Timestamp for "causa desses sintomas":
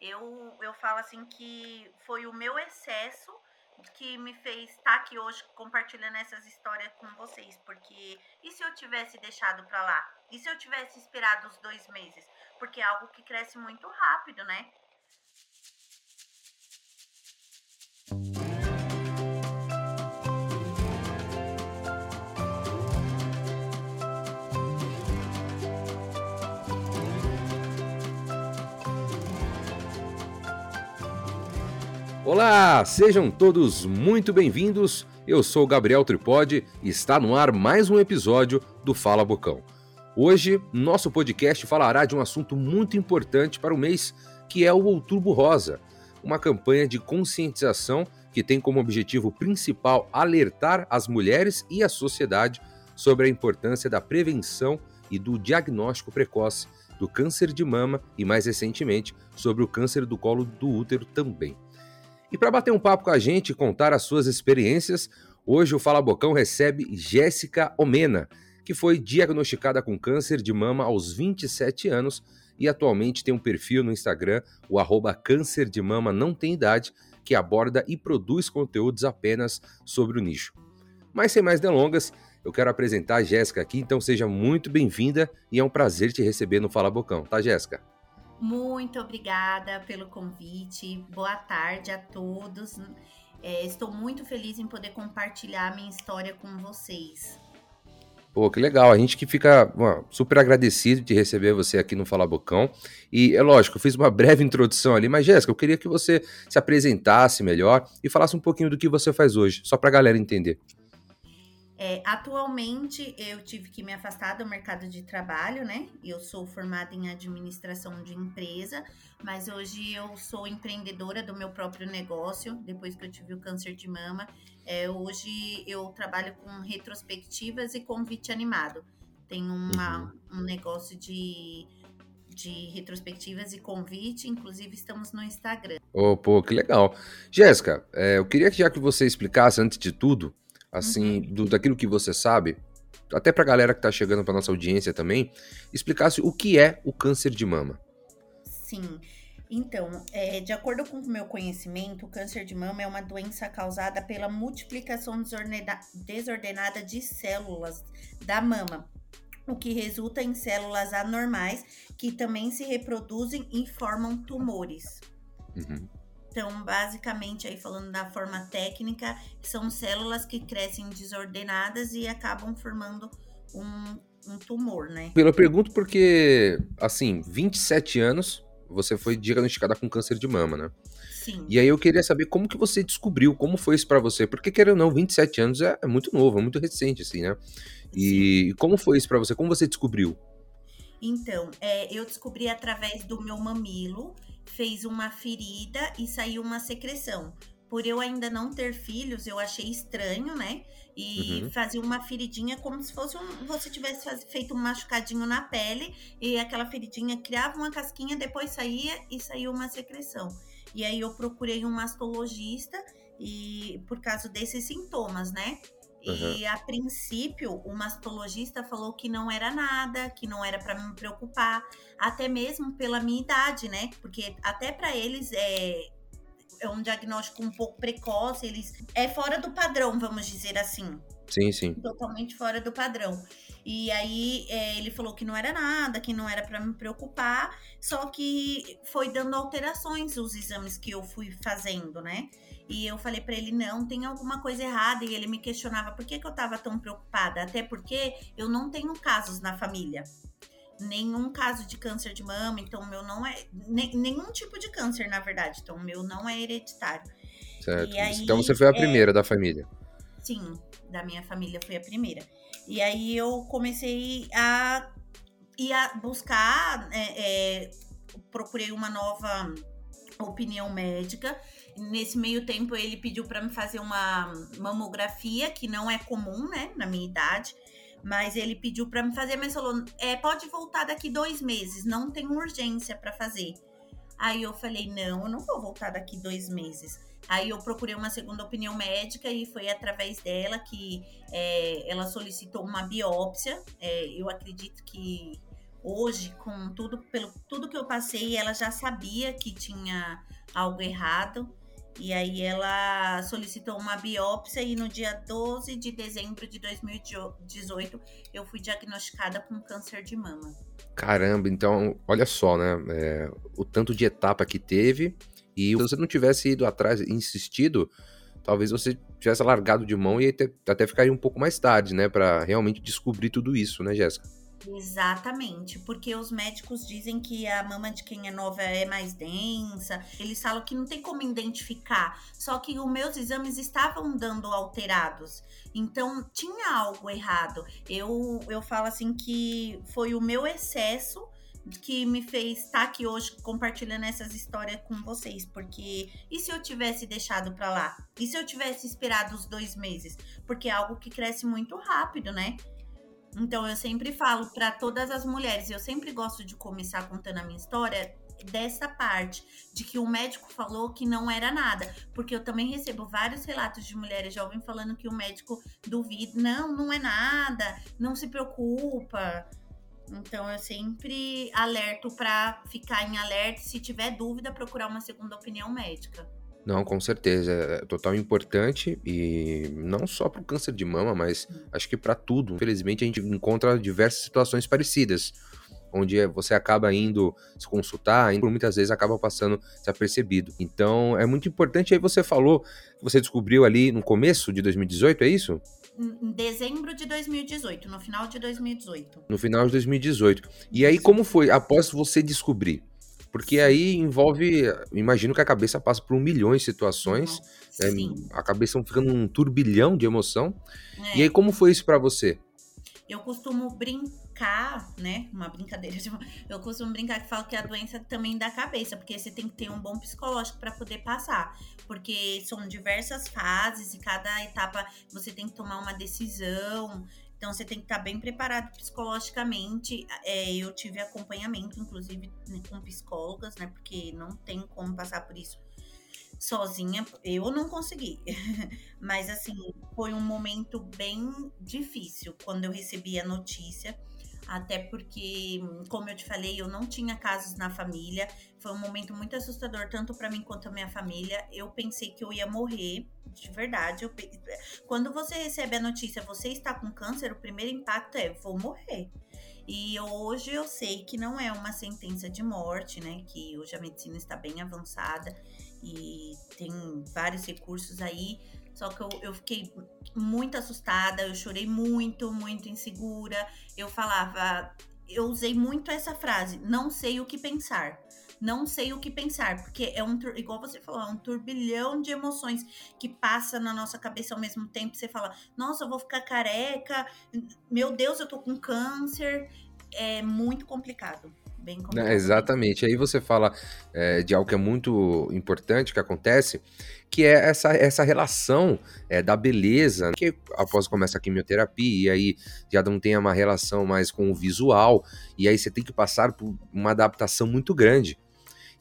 214.00-215.32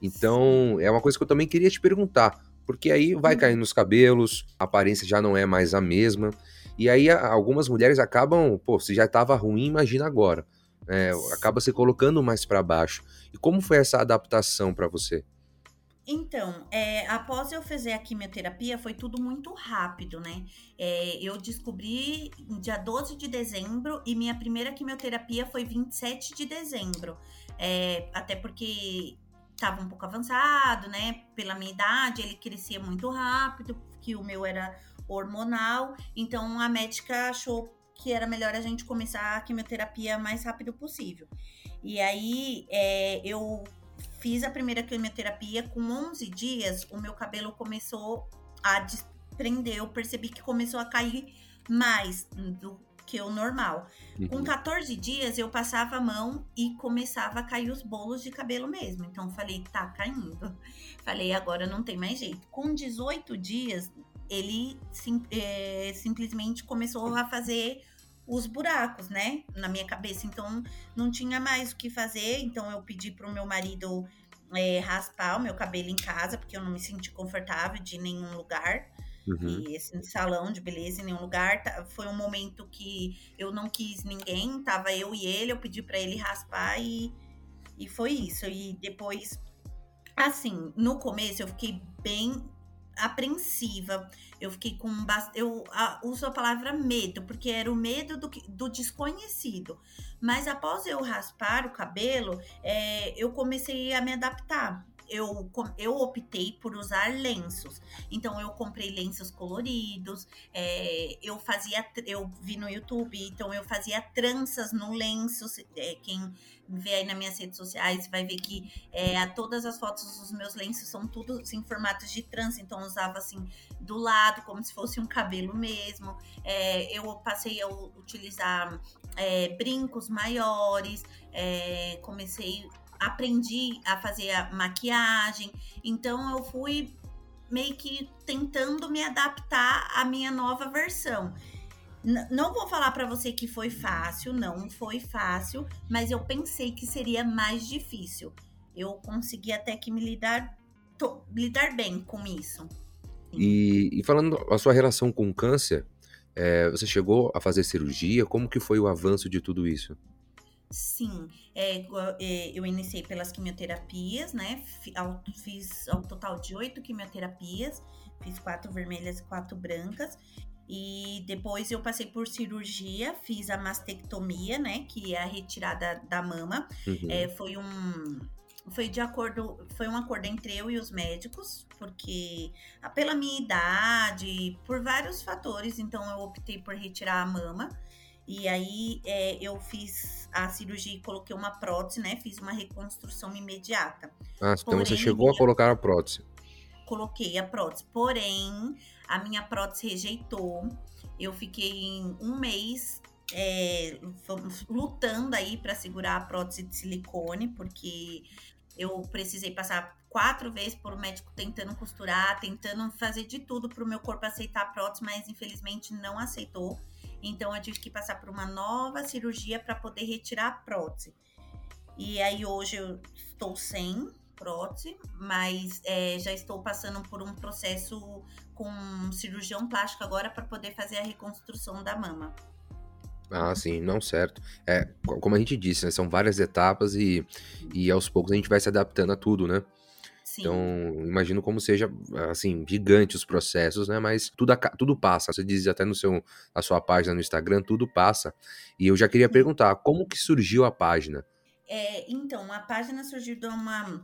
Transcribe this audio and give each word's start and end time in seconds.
Então, 0.01 0.77
é 0.81 0.91
uma 0.91 0.99
coisa 0.99 1.17
que 1.17 1.23
eu 1.23 1.27
também 1.27 1.47
queria 1.47 1.69
te 1.69 1.79
perguntar, 1.79 2.43
porque 2.65 2.91
aí 2.91 3.15
vai 3.15 3.35
hum. 3.35 3.37
cair 3.37 3.55
nos 3.55 3.71
cabelos, 3.71 4.45
a 4.59 4.65
aparência 4.65 5.07
já 5.07 5.21
não 5.21 5.37
é 5.37 5.45
mais 5.45 5.73
a 5.73 5.79
mesma, 5.79 6.31
e 6.77 6.89
aí 6.89 7.09
algumas 7.09 7.69
mulheres 7.69 7.99
acabam, 7.99 8.59
pô, 8.65 8.79
se 8.79 8.93
já 8.93 9.05
estava 9.05 9.35
ruim, 9.35 9.67
imagina 9.67 10.05
agora. 10.05 10.45
É, 10.87 11.11
acaba 11.33 11.61
se 11.61 11.71
colocando 11.71 12.21
mais 12.21 12.45
para 12.45 12.61
baixo. 12.61 13.03
E 13.33 13.37
como 13.37 13.61
foi 13.61 13.77
essa 13.77 14.01
adaptação 14.01 14.73
para 14.73 14.87
você? 14.87 15.23
Então, 16.05 16.67
é, 16.69 17.07
após 17.07 17.51
eu 17.53 17.61
fazer 17.61 17.93
a 17.93 17.99
quimioterapia, 17.99 18.77
foi 18.77 18.93
tudo 18.93 19.21
muito 19.21 19.53
rápido, 19.53 20.19
né? 20.19 20.45
É, 20.77 21.17
eu 21.21 21.37
descobri 21.37 22.29
dia 22.59 22.77
12 22.77 23.15
de 23.15 23.27
dezembro 23.29 24.01
e 24.05 24.13
minha 24.13 24.35
primeira 24.35 24.73
quimioterapia 24.73 25.45
foi 25.45 25.63
27 25.63 26.35
de 26.35 26.45
dezembro. 26.45 27.17
É, 27.57 28.09
até 28.13 28.35
porque 28.35 29.17
estava 29.53 29.81
um 29.81 29.87
pouco 29.87 30.05
avançado, 30.05 30.89
né? 30.89 31.23
Pela 31.35 31.55
minha 31.55 31.71
idade, 31.71 32.21
ele 32.21 32.35
crescia 32.35 32.81
muito 32.81 33.09
rápido, 33.09 33.77
que 34.01 34.13
o 34.13 34.23
meu 34.23 34.45
era 34.45 34.77
hormonal. 35.07 35.95
Então, 36.15 36.59
a 36.59 36.67
médica 36.67 37.29
achou 37.29 37.73
que 37.95 38.11
era 38.11 38.27
melhor 38.27 38.53
a 38.55 38.61
gente 38.61 38.85
começar 38.85 39.37
a 39.37 39.41
quimioterapia 39.41 40.17
mais 40.17 40.43
rápido 40.43 40.73
possível. 40.73 41.27
E 41.83 41.99
aí 41.99 42.65
é, 42.69 43.21
eu 43.23 43.63
fiz 44.19 44.43
a 44.43 44.49
primeira 44.49 44.81
quimioterapia, 44.83 45.63
com 45.63 45.81
11 45.81 46.29
dias 46.29 46.87
o 46.89 46.99
meu 46.99 47.13
cabelo 47.13 47.51
começou 47.51 48.29
a 48.63 48.79
desprender, 48.79 49.77
eu 49.77 49.87
percebi 49.87 50.29
que 50.29 50.41
começou 50.41 50.79
a 50.79 50.85
cair 50.85 51.33
mais 51.69 52.27
do 52.61 52.79
que 53.05 53.19
o 53.21 53.29
normal. 53.29 53.87
Uhum. 54.19 54.27
Com 54.27 54.43
14 54.43 54.95
dias 54.95 55.37
eu 55.37 55.49
passava 55.49 55.97
a 55.97 56.01
mão 56.01 56.45
e 56.55 56.73
começava 56.75 57.39
a 57.39 57.43
cair 57.43 57.69
os 57.69 57.81
bolos 57.81 58.23
de 58.23 58.31
cabelo 58.31 58.67
mesmo. 58.67 59.05
Então 59.05 59.29
falei, 59.29 59.63
tá 59.71 59.87
caindo. 59.87 60.55
Falei, 61.03 61.33
agora 61.33 61.67
não 61.67 61.83
tem 61.83 61.97
mais 61.97 62.19
jeito. 62.19 62.47
Com 62.49 62.73
18 62.73 63.37
dias, 63.37 63.91
ele 64.29 64.79
sim, 64.91 65.23
é, 65.31 65.91
simplesmente 65.95 66.63
começou 66.63 67.15
a 67.15 67.25
fazer 67.25 67.81
os 68.25 68.47
buracos, 68.47 69.09
né, 69.09 69.43
na 69.55 69.67
minha 69.67 69.85
cabeça. 69.85 70.25
Então, 70.25 70.63
não 70.95 71.11
tinha 71.11 71.39
mais 71.39 71.71
o 71.71 71.75
que 71.75 71.89
fazer. 71.89 72.39
Então, 72.39 72.69
eu 72.71 72.81
pedi 72.81 73.11
pro 73.11 73.31
meu 73.31 73.45
marido 73.45 74.07
é, 74.55 74.79
raspar 74.79 75.37
o 75.37 75.41
meu 75.41 75.53
cabelo 75.53 75.89
em 75.89 75.95
casa, 75.95 76.37
porque 76.37 76.55
eu 76.55 76.63
não 76.63 76.71
me 76.71 76.79
senti 76.79 77.11
confortável 77.11 77.81
de 77.81 77.97
nenhum 77.97 78.35
lugar. 78.35 78.87
Uhum. 79.27 79.47
E 79.47 79.75
esse 79.75 80.01
salão 80.03 80.51
de 80.51 80.59
beleza 80.59 81.01
em 81.01 81.05
nenhum 81.05 81.21
lugar 81.21 81.63
tá, 81.63 81.85
foi 81.85 82.07
um 82.07 82.15
momento 82.15 82.67
que 82.69 83.33
eu 83.37 83.51
não 83.51 83.69
quis 83.69 84.03
ninguém, 84.03 84.61
tava 84.63 84.91
eu 84.91 85.15
e 85.15 85.25
ele, 85.25 85.51
eu 85.51 85.57
pedi 85.57 85.81
para 85.81 85.97
ele 85.97 86.17
raspar 86.17 86.77
e, 86.79 87.13
e 87.77 87.87
foi 87.87 88.11
isso. 88.11 88.45
E 88.45 88.77
depois, 88.81 89.39
assim, 90.15 90.73
no 90.75 90.99
começo 90.99 91.41
eu 91.41 91.47
fiquei 91.47 91.81
bem 92.01 92.43
apreensiva. 92.97 94.09
Eu 94.39 94.51
fiquei 94.51 94.77
com 94.77 94.89
eu 95.35 95.63
a, 95.71 95.99
uso 96.03 96.25
a 96.25 96.31
palavra 96.31 96.73
medo, 96.73 97.21
porque 97.23 97.49
era 97.49 97.71
o 97.71 97.75
medo 97.75 98.17
do, 98.17 98.29
do 98.47 98.69
desconhecido. 98.69 99.79
Mas 100.19 100.47
após 100.47 100.85
eu 100.85 101.01
raspar 101.01 101.65
o 101.65 101.71
cabelo, 101.71 102.39
é, 102.61 103.13
eu 103.17 103.31
comecei 103.31 103.93
a 103.93 104.01
me 104.01 104.13
adaptar 104.13 104.85
eu, 105.09 105.49
eu 105.77 105.95
optei 105.95 106.53
por 106.61 106.75
usar 106.75 107.13
lenços. 107.13 107.81
Então 108.11 108.39
eu 108.39 108.49
comprei 108.49 108.89
lenços 108.91 109.31
coloridos, 109.31 110.27
é, 110.53 111.17
eu 111.21 111.37
fazia, 111.39 111.85
eu 112.05 112.29
vi 112.41 112.57
no 112.57 112.69
YouTube, 112.69 113.21
então 113.27 113.53
eu 113.53 113.63
fazia 113.63 114.01
tranças 114.01 114.71
no 114.71 114.93
lenço. 114.93 115.45
É, 115.75 115.95
quem 115.95 116.33
vê 116.67 116.95
aí 116.95 117.05
nas 117.05 117.17
minhas 117.17 117.37
redes 117.37 117.57
sociais 117.57 118.07
vai 118.07 118.25
ver 118.25 118.37
que 118.37 118.71
é, 118.91 119.25
todas 119.27 119.65
as 119.65 119.77
fotos 119.77 120.19
dos 120.19 120.31
meus 120.31 120.55
lenços 120.55 120.87
são 120.87 121.07
tudo 121.07 121.41
em 121.53 121.63
formatos 121.63 122.11
de 122.11 122.23
trança, 122.23 122.61
então 122.61 122.79
eu 122.79 122.85
usava 122.85 123.17
assim 123.17 123.47
do 123.79 123.97
lado, 123.97 124.43
como 124.43 124.63
se 124.63 124.73
fosse 124.73 124.99
um 124.99 125.05
cabelo 125.05 125.55
mesmo. 125.55 126.17
É, 126.43 126.97
eu 126.97 127.15
passei 127.17 127.61
a 127.61 127.67
utilizar 127.67 128.79
brincos 129.57 130.09
maiores, 130.09 131.03
comecei 132.01 132.67
aprendi 133.05 133.79
a 133.85 133.97
fazer 133.97 134.31
a 134.31 134.53
maquiagem, 134.53 135.51
então 135.83 136.37
eu 136.37 136.43
fui 136.43 136.93
meio 137.49 137.75
que 137.75 138.09
tentando 138.25 138.89
me 138.89 139.03
adaptar 139.03 139.87
à 139.95 140.03
minha 140.03 140.31
nova 140.31 140.69
versão. 140.69 141.33
N 142.03 142.27
não 142.29 142.53
vou 142.53 142.67
falar 142.67 142.91
para 142.91 143.05
você 143.05 143.31
que 143.31 143.47
foi 143.47 143.69
fácil, 143.69 144.33
não 144.33 144.69
foi 144.69 144.99
fácil, 144.99 145.65
mas 145.89 146.11
eu 146.11 146.19
pensei 146.19 146.71
que 146.71 146.85
seria 146.85 147.23
mais 147.23 147.67
difícil. 147.67 148.33
Eu 148.75 148.93
consegui 148.93 149.51
até 149.51 149.77
que 149.77 149.91
me 149.91 150.03
lidar, 150.03 150.57
lidar 151.33 151.75
bem 151.75 152.01
com 152.01 152.25
isso. 152.25 152.67
E, 153.31 153.89
e, 153.91 154.03
falando 154.03 154.37
a 154.51 154.57
sua 154.57 154.73
relação 154.73 155.11
com 155.11 155.29
o 155.29 155.33
câncer, 155.33 155.85
é, 156.35 156.69
você 156.69 156.85
chegou 156.85 157.31
a 157.35 157.39
fazer 157.39 157.63
cirurgia? 157.63 158.25
Como 158.25 158.49
que 158.49 158.59
foi 158.59 158.79
o 158.79 158.87
avanço 158.87 159.29
de 159.29 159.39
tudo 159.39 159.67
isso? 159.67 159.95
Sim, 160.73 161.27
é, 161.53 161.85
é, 162.19 162.51
eu 162.51 162.65
iniciei 162.65 163.03
pelas 163.03 163.31
quimioterapias, 163.31 164.33
né? 164.33 164.63
Fiz 165.35 165.87
ao 165.87 166.01
total 166.01 166.39
de 166.39 166.55
oito 166.55 166.81
quimioterapias, 166.81 167.83
fiz 168.23 168.39
quatro 168.39 168.71
vermelhas 168.71 169.19
e 169.19 169.23
quatro 169.23 169.55
brancas. 169.55 170.17
E 170.67 171.23
depois 171.27 171.69
eu 171.69 171.79
passei 171.79 172.07
por 172.07 172.27
cirurgia, 172.27 173.13
fiz 173.21 173.51
a 173.51 173.57
mastectomia, 173.57 174.57
né? 174.57 174.85
Que 174.89 175.13
é 175.13 175.21
a 175.21 175.27
retirada 175.27 176.01
da 176.09 176.23
mama. 176.23 176.67
Uhum. 176.87 177.07
É, 177.07 177.29
foi 177.29 177.55
um. 177.55 178.19
Foi 178.71 178.87
de 178.87 178.99
acordo, 178.99 179.67
foi 179.75 179.87
um 179.87 179.95
acordo 179.95 180.25
entre 180.25 180.57
eu 180.57 180.71
e 180.71 180.79
os 180.79 180.89
médicos, 180.89 181.67
porque 181.77 182.51
pela 182.95 183.13
minha 183.13 183.41
idade, 183.41 184.57
por 184.65 184.81
vários 184.81 185.21
fatores, 185.21 185.77
então 185.77 186.03
eu 186.09 186.19
optei 186.19 186.57
por 186.57 186.73
retirar 186.73 187.21
a 187.21 187.25
mama. 187.27 187.69
E 188.27 188.47
aí 188.47 189.01
é, 189.05 189.37
eu 189.41 189.59
fiz 189.59 190.29
a 190.31 190.49
cirurgia 190.49 190.95
e 190.95 191.01
coloquei 191.01 191.35
uma 191.35 191.51
prótese, 191.51 191.99
né? 191.99 192.15
Fiz 192.17 192.37
uma 192.37 192.53
reconstrução 192.53 193.35
imediata. 193.35 194.09
Ah, 194.41 194.53
então 194.53 194.65
Porém, 194.65 194.85
você 194.85 194.95
chegou 194.95 195.29
a 195.29 195.37
colocar 195.37 195.71
a 195.71 195.75
prótese. 195.75 196.23
Coloquei 196.85 197.37
a 197.37 197.43
prótese. 197.43 197.83
Porém, 197.91 198.77
a 199.07 199.19
minha 199.19 199.43
prótese 199.43 199.89
rejeitou. 199.89 200.69
Eu 201.19 201.33
fiquei 201.33 202.01
um 202.19 202.37
mês 202.39 203.01
é, 203.33 203.99
lutando 204.69 205.35
aí 205.35 205.57
para 205.57 205.75
segurar 205.75 206.17
a 206.17 206.21
prótese 206.21 206.63
de 206.63 206.75
silicone, 206.75 207.49
porque 207.49 208.23
eu 208.77 209.01
precisei 209.11 209.51
passar 209.51 209.97
quatro 210.09 210.51
vezes 210.51 210.75
por 210.75 210.93
um 210.93 210.97
médico 210.97 211.31
tentando 211.35 211.75
costurar, 211.75 212.39
tentando 212.39 212.91
fazer 212.91 213.25
de 213.25 213.39
tudo 213.39 213.67
para 213.67 213.83
o 213.83 213.87
meu 213.87 213.99
corpo 213.99 214.25
aceitar 214.25 214.61
a 214.61 214.65
prótese, 214.65 215.03
mas 215.03 215.27
infelizmente 215.27 215.93
não 215.93 216.17
aceitou. 216.17 216.79
Então 217.23 217.55
eu 217.55 217.61
tive 217.61 217.79
que 217.79 217.89
passar 217.89 218.19
por 218.19 218.29
uma 218.29 218.45
nova 218.45 219.03
cirurgia 219.03 219.59
para 219.59 219.73
poder 219.73 220.03
retirar 220.03 220.47
a 220.47 220.51
prótese. 220.51 221.15
E 221.97 222.21
aí 222.21 222.45
hoje 222.45 222.75
eu 222.75 222.99
estou 223.15 223.55
sem 223.55 224.11
prótese, 224.35 224.97
mas 225.19 225.81
é, 225.85 226.19
já 226.19 226.33
estou 226.33 226.61
passando 226.61 227.01
por 227.03 227.21
um 227.21 227.33
processo 227.33 228.21
com 228.53 228.67
um 228.67 229.11
cirurgião 229.11 229.67
plástico 229.69 230.03
agora 230.03 230.29
para 230.29 230.43
poder 230.43 230.73
fazer 230.75 230.97
a 230.97 231.03
reconstrução 231.03 231.83
da 231.83 231.95
mama. 231.95 232.35
Ah, 233.31 233.55
sim, 233.55 233.79
não 233.79 234.01
certo. 234.01 234.41
É, 234.67 234.87
como 235.21 235.35
a 235.35 235.39
gente 235.39 235.55
disse, 235.55 235.85
né, 235.85 235.91
são 235.91 236.09
várias 236.09 236.39
etapas 236.39 236.93
e, 236.93 237.25
e 237.73 237.89
aos 237.89 238.09
poucos 238.09 238.31
a 238.31 238.35
gente 238.35 238.49
vai 238.49 238.59
se 238.59 238.69
adaptando 238.69 239.13
a 239.13 239.15
tudo, 239.15 239.47
né? 239.47 239.63
Sim. 240.33 240.41
Então, 240.41 240.55
imagino 241.05 241.43
como 241.43 241.61
seja, 241.61 241.87
assim, 242.27 242.65
gigante 242.67 243.15
os 243.15 243.23
processos, 243.23 243.87
né? 243.87 243.99
Mas 243.99 244.31
tudo, 244.35 244.51
tudo 244.79 244.97
passa. 244.97 245.31
Você 245.31 245.43
diz 245.43 245.67
até 245.67 245.85
no 245.85 245.93
seu, 245.93 246.25
na 246.55 246.61
sua 246.63 246.81
página 246.81 247.13
no 247.13 247.21
Instagram, 247.21 247.61
tudo 247.61 247.87
passa. 247.87 248.33
E 248.79 248.87
eu 248.87 248.97
já 248.97 249.07
queria 249.07 249.29
perguntar, 249.29 249.75
como 249.75 250.07
que 250.07 250.17
surgiu 250.17 250.65
a 250.65 250.71
página? 250.71 251.23
É, 251.69 252.11
então, 252.11 252.51
a 252.51 252.57
página 252.57 253.03
surgiu 253.03 253.35
de 253.35 253.45
uma 253.45 254.01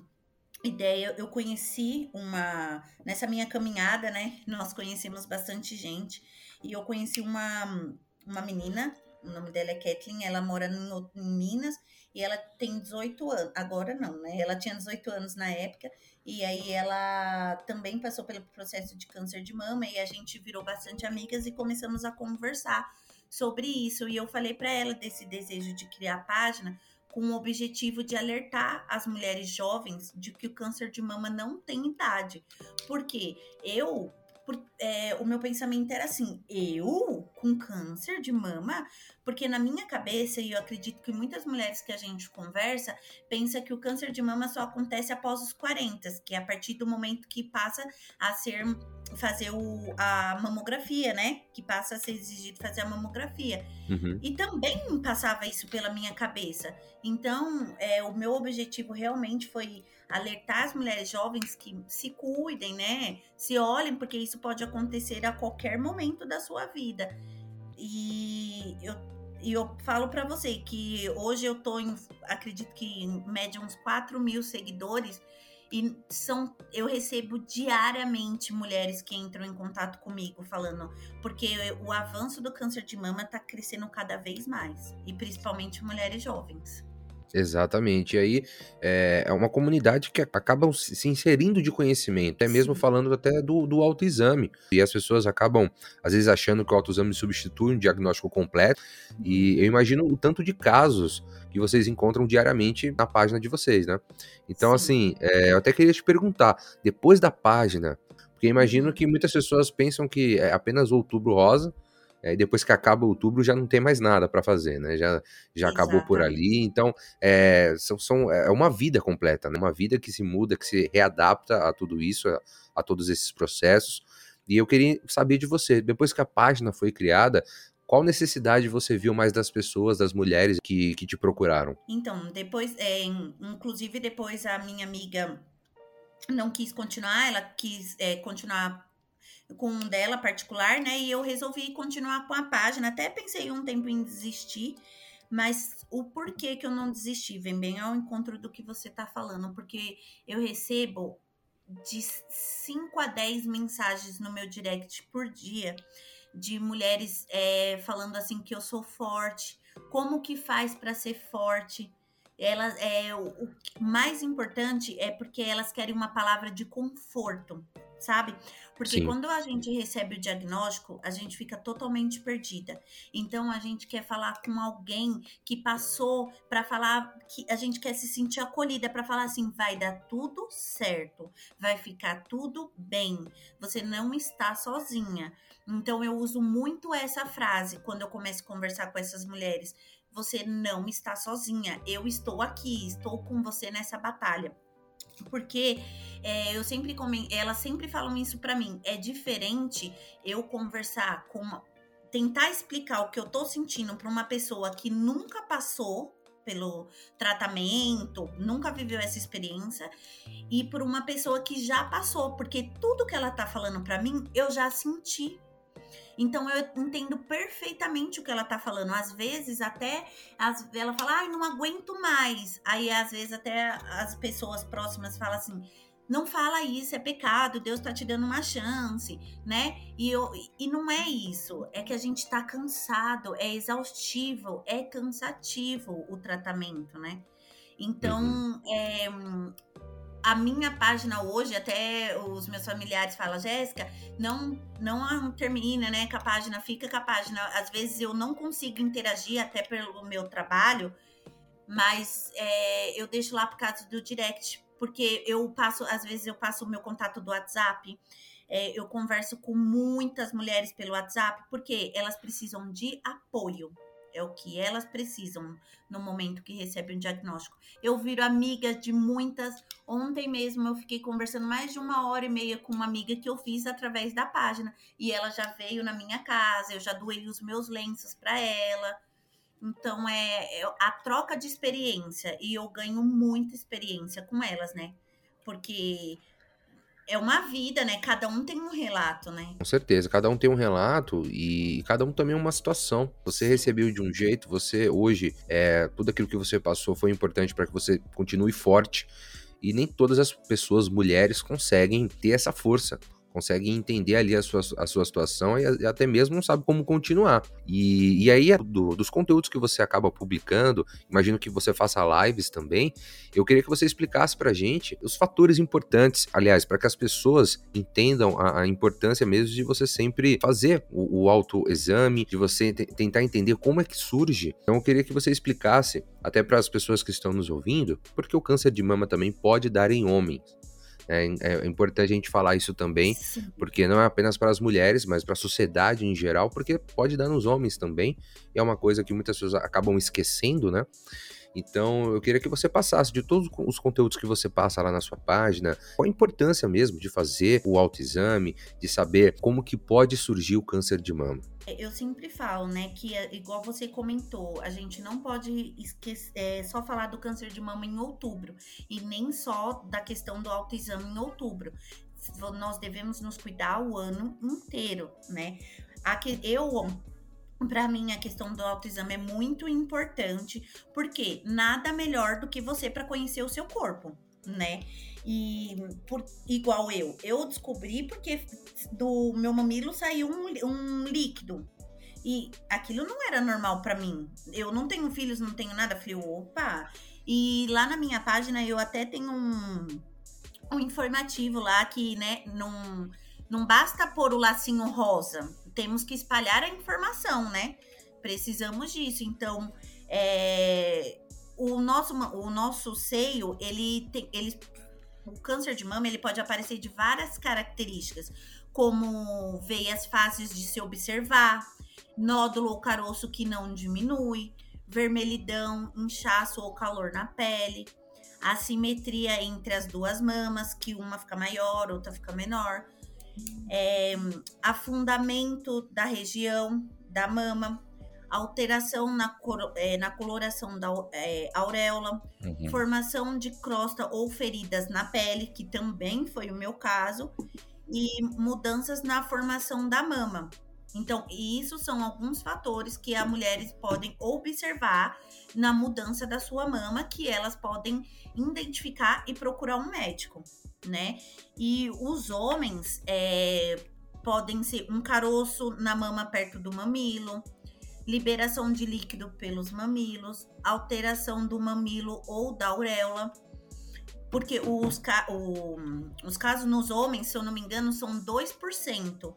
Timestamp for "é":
9.72-9.74, 34.80-35.14, 46.36-46.38, 57.80-58.04, 88.82-89.24, 89.28-89.34, 105.20-105.52, 110.40-110.54, 112.22-112.36, 117.22-117.74, 118.32-118.50, 132.78-133.04, 137.98-138.18, 157.30-157.80, 162.80-163.14, 165.00-165.12, 196.24-196.56, 198.84-198.98, 226.96-227.00, 230.90-231.08, 231.72-231.84, 233.36-233.54, 234.66-234.84, 238.74-239.08, 252.36-253.02, 258.52-258.78, 264.14-264.24, 280.08-280.62, 280.62-280.64, 287.10-287.18, 292.36-292.40, 295.48-295.88, 323.82-323.84, 331.10-331.26, 331.42-331.66, 334.00-334.06, 338.60-338.62, 353.16-353.34, 356.34-356.64, 369.16-369.18, 400.10-401.22, 423.70-424.16, 429.76-429.98, 431.12-431.50, 453.06-453.84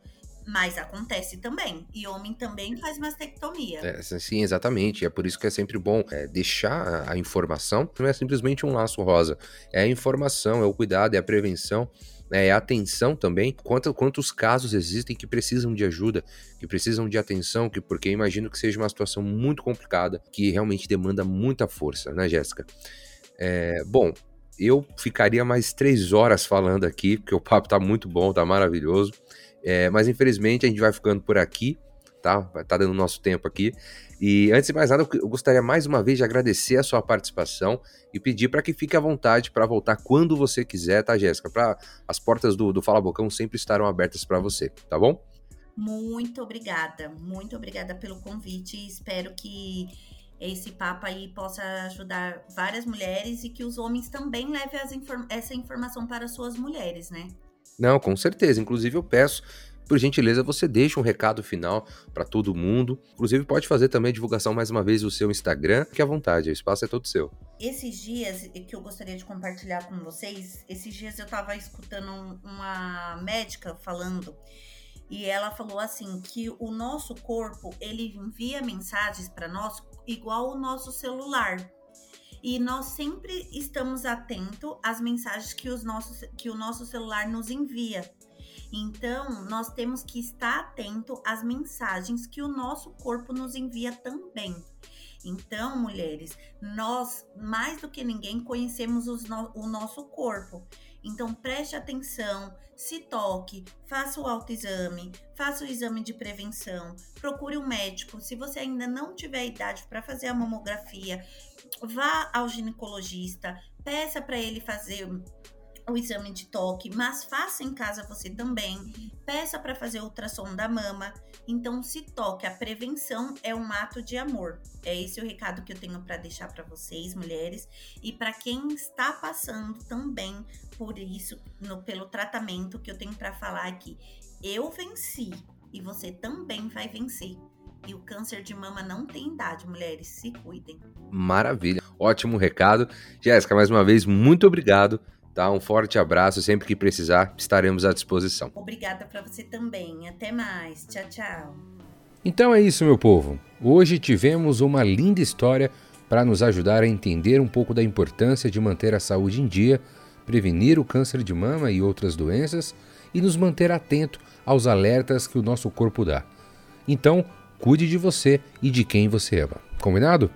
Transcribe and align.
Mas 0.46 0.76
acontece 0.76 1.36
também. 1.36 1.86
E 1.94 2.06
homem 2.06 2.34
também 2.34 2.76
faz 2.76 2.98
mastectomia. 2.98 3.80
É, 3.80 4.02
sim, 4.02 4.42
exatamente. 4.42 5.04
É 5.04 5.10
por 5.10 5.26
isso 5.26 5.38
que 5.38 5.46
é 5.46 5.50
sempre 5.50 5.78
bom 5.78 6.02
é, 6.10 6.26
deixar 6.26 7.08
a 7.08 7.16
informação. 7.16 7.88
Não 7.98 8.06
é 8.06 8.12
simplesmente 8.12 8.66
um 8.66 8.72
laço 8.72 9.02
rosa. 9.02 9.38
É 9.72 9.82
a 9.82 9.86
informação, 9.86 10.62
é 10.62 10.64
o 10.64 10.74
cuidado, 10.74 11.14
é 11.14 11.18
a 11.18 11.22
prevenção 11.22 11.88
né, 12.32 12.46
é 12.46 12.50
atenção 12.50 13.14
também. 13.14 13.54
Quanto, 13.62 13.92
quantos 13.92 14.32
casos 14.32 14.72
existem 14.72 15.14
que 15.14 15.26
precisam 15.26 15.74
de 15.74 15.84
ajuda, 15.84 16.24
que 16.58 16.66
precisam 16.66 17.06
de 17.06 17.18
atenção, 17.18 17.68
que 17.68 17.78
porque 17.78 18.08
imagino 18.08 18.48
que 18.48 18.58
seja 18.58 18.80
uma 18.80 18.88
situação 18.88 19.22
muito 19.22 19.62
complicada, 19.62 20.22
que 20.32 20.50
realmente 20.50 20.88
demanda 20.88 21.22
muita 21.24 21.68
força, 21.68 22.10
né, 22.12 22.26
Jéssica? 22.30 22.64
É, 23.38 23.84
bom, 23.84 24.14
eu 24.58 24.86
ficaria 24.96 25.44
mais 25.44 25.74
três 25.74 26.14
horas 26.14 26.46
falando 26.46 26.84
aqui, 26.84 27.18
porque 27.18 27.34
o 27.34 27.40
papo 27.40 27.68
tá 27.68 27.78
muito 27.78 28.08
bom, 28.08 28.32
tá 28.32 28.46
maravilhoso. 28.46 29.12
É, 29.64 29.90
mas 29.90 30.08
infelizmente 30.08 30.66
a 30.66 30.68
gente 30.68 30.80
vai 30.80 30.92
ficando 30.92 31.20
por 31.20 31.38
aqui, 31.38 31.78
tá? 32.22 32.42
Tá 32.42 32.76
dando 32.76 32.94
nosso 32.94 33.20
tempo 33.20 33.46
aqui. 33.46 33.72
E 34.20 34.52
antes 34.52 34.68
de 34.68 34.72
mais 34.72 34.90
nada, 34.90 35.06
eu 35.14 35.28
gostaria 35.28 35.60
mais 35.60 35.84
uma 35.84 36.02
vez 36.02 36.18
de 36.18 36.24
agradecer 36.24 36.76
a 36.76 36.82
sua 36.82 37.02
participação 37.02 37.80
e 38.14 38.20
pedir 38.20 38.48
para 38.48 38.62
que 38.62 38.72
fique 38.72 38.96
à 38.96 39.00
vontade 39.00 39.50
para 39.50 39.66
voltar 39.66 39.96
quando 39.96 40.36
você 40.36 40.64
quiser, 40.64 41.02
tá, 41.02 41.18
Jéssica? 41.18 41.50
Para 41.50 41.76
as 42.06 42.20
portas 42.20 42.56
do, 42.56 42.72
do 42.72 42.80
Fala 42.80 43.00
Bocão 43.00 43.28
sempre 43.28 43.56
estarão 43.56 43.86
abertas 43.86 44.24
para 44.24 44.38
você, 44.38 44.68
tá 44.88 44.98
bom? 44.98 45.20
Muito 45.76 46.42
obrigada, 46.42 47.08
muito 47.08 47.56
obrigada 47.56 47.94
pelo 47.94 48.20
convite. 48.20 48.76
Espero 48.86 49.34
que 49.34 49.88
esse 50.38 50.72
papo 50.72 51.06
aí 51.06 51.28
possa 51.28 51.62
ajudar 51.86 52.44
várias 52.54 52.84
mulheres 52.84 53.42
e 53.42 53.48
que 53.48 53.64
os 53.64 53.78
homens 53.78 54.08
também 54.08 54.50
levem 54.50 54.80
inform 54.96 55.24
essa 55.28 55.54
informação 55.54 56.06
para 56.06 56.28
suas 56.28 56.56
mulheres, 56.56 57.10
né? 57.10 57.28
Não, 57.78 57.98
com 57.98 58.16
certeza. 58.16 58.60
Inclusive, 58.60 58.96
eu 58.96 59.02
peço 59.02 59.42
por 59.88 59.98
gentileza, 59.98 60.42
você 60.42 60.66
deixa 60.66 60.98
um 60.98 61.02
recado 61.02 61.42
final 61.42 61.86
para 62.14 62.24
todo 62.24 62.54
mundo. 62.54 62.98
Inclusive, 63.12 63.44
pode 63.44 63.68
fazer 63.68 63.88
também 63.88 64.10
a 64.10 64.12
divulgação 64.12 64.54
mais 64.54 64.70
uma 64.70 64.82
vez 64.82 65.02
do 65.02 65.10
seu 65.10 65.30
Instagram, 65.30 65.84
que 65.84 66.00
à 66.00 66.04
vontade, 66.04 66.48
o 66.48 66.52
espaço 66.52 66.84
é 66.84 66.88
todo 66.88 67.06
seu. 67.06 67.30
Esses 67.60 68.00
dias 68.00 68.50
que 68.66 68.74
eu 68.74 68.80
gostaria 68.80 69.16
de 69.16 69.24
compartilhar 69.24 69.86
com 69.86 69.98
vocês, 69.98 70.64
esses 70.68 70.94
dias 70.94 71.18
eu 71.18 71.26
estava 71.26 71.54
escutando 71.56 72.40
uma 72.42 73.20
médica 73.22 73.74
falando 73.82 74.34
e 75.10 75.26
ela 75.26 75.50
falou 75.50 75.78
assim 75.78 76.22
que 76.22 76.48
o 76.58 76.70
nosso 76.70 77.14
corpo 77.16 77.68
ele 77.78 78.16
envia 78.16 78.62
mensagens 78.62 79.28
para 79.28 79.46
nós 79.46 79.82
igual 80.06 80.52
o 80.52 80.58
nosso 80.58 80.90
celular 80.90 81.58
e 82.42 82.58
nós 82.58 82.86
sempre 82.86 83.48
estamos 83.52 84.04
atentos 84.04 84.76
às 84.82 85.00
mensagens 85.00 85.52
que, 85.52 85.68
os 85.68 85.84
nossos, 85.84 86.28
que 86.36 86.50
o 86.50 86.54
nosso 86.54 86.84
celular 86.84 87.28
nos 87.28 87.50
envia. 87.50 88.10
Então, 88.72 89.44
nós 89.44 89.72
temos 89.72 90.02
que 90.02 90.18
estar 90.18 90.60
atento 90.60 91.22
às 91.26 91.44
mensagens 91.44 92.26
que 92.26 92.42
o 92.42 92.48
nosso 92.48 92.90
corpo 92.92 93.32
nos 93.32 93.54
envia 93.54 93.92
também. 93.92 94.56
Então, 95.24 95.78
mulheres, 95.78 96.36
nós 96.60 97.26
mais 97.36 97.80
do 97.80 97.88
que 97.88 98.04
ninguém 98.04 98.42
conhecemos 98.42 99.06
no, 99.24 99.50
o 99.54 99.66
nosso 99.66 100.04
corpo. 100.04 100.66
Então, 101.04 101.34
preste 101.34 101.74
atenção, 101.74 102.54
se 102.76 103.00
toque, 103.00 103.64
faça 103.86 104.20
o 104.20 104.26
autoexame, 104.26 105.12
faça 105.34 105.64
o 105.64 105.66
exame 105.66 106.02
de 106.02 106.14
prevenção, 106.14 106.96
procure 107.20 107.56
um 107.56 107.66
médico. 107.66 108.20
Se 108.20 108.34
você 108.34 108.60
ainda 108.60 108.86
não 108.86 109.14
tiver 109.14 109.46
idade 109.46 109.84
para 109.88 110.02
fazer 110.02 110.28
a 110.28 110.34
mamografia, 110.34 111.24
vá 111.82 112.30
ao 112.32 112.48
ginecologista, 112.48 113.58
peça 113.84 114.20
para 114.20 114.38
ele 114.38 114.60
fazer 114.60 115.08
o 115.90 115.96
exame 115.96 116.32
de 116.32 116.46
toque, 116.46 116.94
mas 116.94 117.24
faça 117.24 117.62
em 117.62 117.74
casa 117.74 118.06
você 118.06 118.30
também. 118.30 118.92
Peça 119.26 119.58
para 119.58 119.74
fazer 119.74 120.00
ultrassom 120.00 120.54
da 120.54 120.68
mama. 120.68 121.12
Então, 121.46 121.82
se 121.82 122.02
toque, 122.02 122.46
a 122.46 122.50
prevenção 122.50 123.34
é 123.42 123.54
um 123.54 123.72
ato 123.72 124.02
de 124.02 124.16
amor. 124.16 124.60
É 124.84 125.00
esse 125.00 125.20
o 125.20 125.24
recado 125.24 125.62
que 125.62 125.72
eu 125.72 125.78
tenho 125.78 126.00
para 126.02 126.16
deixar 126.16 126.48
para 126.52 126.64
vocês, 126.64 127.14
mulheres, 127.14 127.68
e 128.02 128.12
para 128.12 128.32
quem 128.32 128.68
está 128.72 129.12
passando 129.12 129.74
também 129.84 130.44
por 130.78 130.98
isso, 130.98 131.38
no, 131.60 131.82
pelo 131.82 132.06
tratamento 132.06 132.78
que 132.78 132.90
eu 132.90 132.96
tenho 132.96 133.14
para 133.14 133.32
falar 133.32 133.66
aqui. 133.66 133.98
Eu 134.42 134.70
venci 134.70 135.30
e 135.72 135.80
você 135.80 136.12
também 136.12 136.68
vai 136.68 136.88
vencer. 136.88 137.36
E 137.86 137.94
o 137.94 137.98
câncer 137.98 138.42
de 138.42 138.54
mama 138.54 138.80
não 138.80 139.04
tem 139.04 139.32
idade, 139.32 139.66
mulheres, 139.66 140.06
se 140.06 140.30
cuidem. 140.30 140.78
Maravilha, 141.10 141.82
ótimo 141.98 142.36
recado. 142.36 142.88
Jéssica, 143.20 143.56
mais 143.56 143.70
uma 143.70 143.84
vez, 143.84 144.04
muito 144.06 144.46
obrigado 144.46 145.00
Tá? 145.34 145.50
Um 145.50 145.60
forte 145.60 145.98
abraço, 145.98 146.42
sempre 146.42 146.66
que 146.66 146.76
precisar, 146.76 147.32
estaremos 147.36 147.84
à 147.84 147.92
disposição. 147.92 148.50
Obrigada 148.54 149.06
para 149.06 149.22
você 149.22 149.42
também. 149.42 150.08
Até 150.08 150.30
mais. 150.30 150.86
Tchau, 150.86 151.04
tchau. 151.08 151.54
Então 152.24 152.54
é 152.54 152.60
isso, 152.60 152.84
meu 152.84 152.98
povo. 152.98 153.38
Hoje 153.60 153.98
tivemos 153.98 154.60
uma 154.60 154.82
linda 154.82 155.20
história 155.20 155.70
para 156.08 156.24
nos 156.24 156.42
ajudar 156.42 156.82
a 156.82 156.86
entender 156.86 157.40
um 157.40 157.48
pouco 157.48 157.72
da 157.72 157.82
importância 157.82 158.50
de 158.50 158.60
manter 158.60 158.94
a 158.94 159.00
saúde 159.00 159.40
em 159.40 159.46
dia, 159.46 159.80
prevenir 160.26 160.78
o 160.78 160.84
câncer 160.84 161.22
de 161.22 161.32
mama 161.32 161.70
e 161.70 161.80
outras 161.80 162.14
doenças 162.14 162.74
e 163.14 163.20
nos 163.20 163.36
manter 163.36 163.72
atento 163.72 164.20
aos 164.44 164.66
alertas 164.66 165.26
que 165.26 165.38
o 165.38 165.42
nosso 165.42 165.70
corpo 165.70 166.04
dá. 166.04 166.22
Então, 166.86 167.24
cuide 167.58 167.88
de 167.88 167.96
você 167.96 168.40
e 168.60 168.70
de 168.70 168.84
quem 168.84 169.08
você 169.08 169.40
ama. 169.40 169.56
Combinado? 169.80 170.30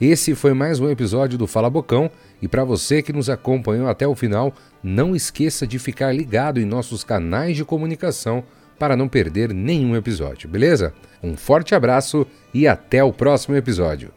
Esse 0.00 0.34
foi 0.34 0.52
mais 0.52 0.78
um 0.78 0.90
episódio 0.90 1.38
do 1.38 1.46
Fala 1.46 1.70
Bocão 1.70 2.10
e 2.40 2.48
para 2.48 2.64
você 2.64 3.02
que 3.02 3.12
nos 3.12 3.30
acompanhou 3.30 3.88
até 3.88 4.06
o 4.06 4.14
final, 4.14 4.54
não 4.82 5.16
esqueça 5.16 5.66
de 5.66 5.78
ficar 5.78 6.12
ligado 6.12 6.60
em 6.60 6.64
nossos 6.64 7.02
canais 7.02 7.56
de 7.56 7.64
comunicação 7.64 8.44
para 8.78 8.96
não 8.96 9.08
perder 9.08 9.54
nenhum 9.54 9.96
episódio, 9.96 10.48
beleza? 10.48 10.92
Um 11.22 11.36
forte 11.36 11.74
abraço 11.74 12.26
e 12.52 12.68
até 12.68 13.02
o 13.02 13.12
próximo 13.12 13.56
episódio. 13.56 14.12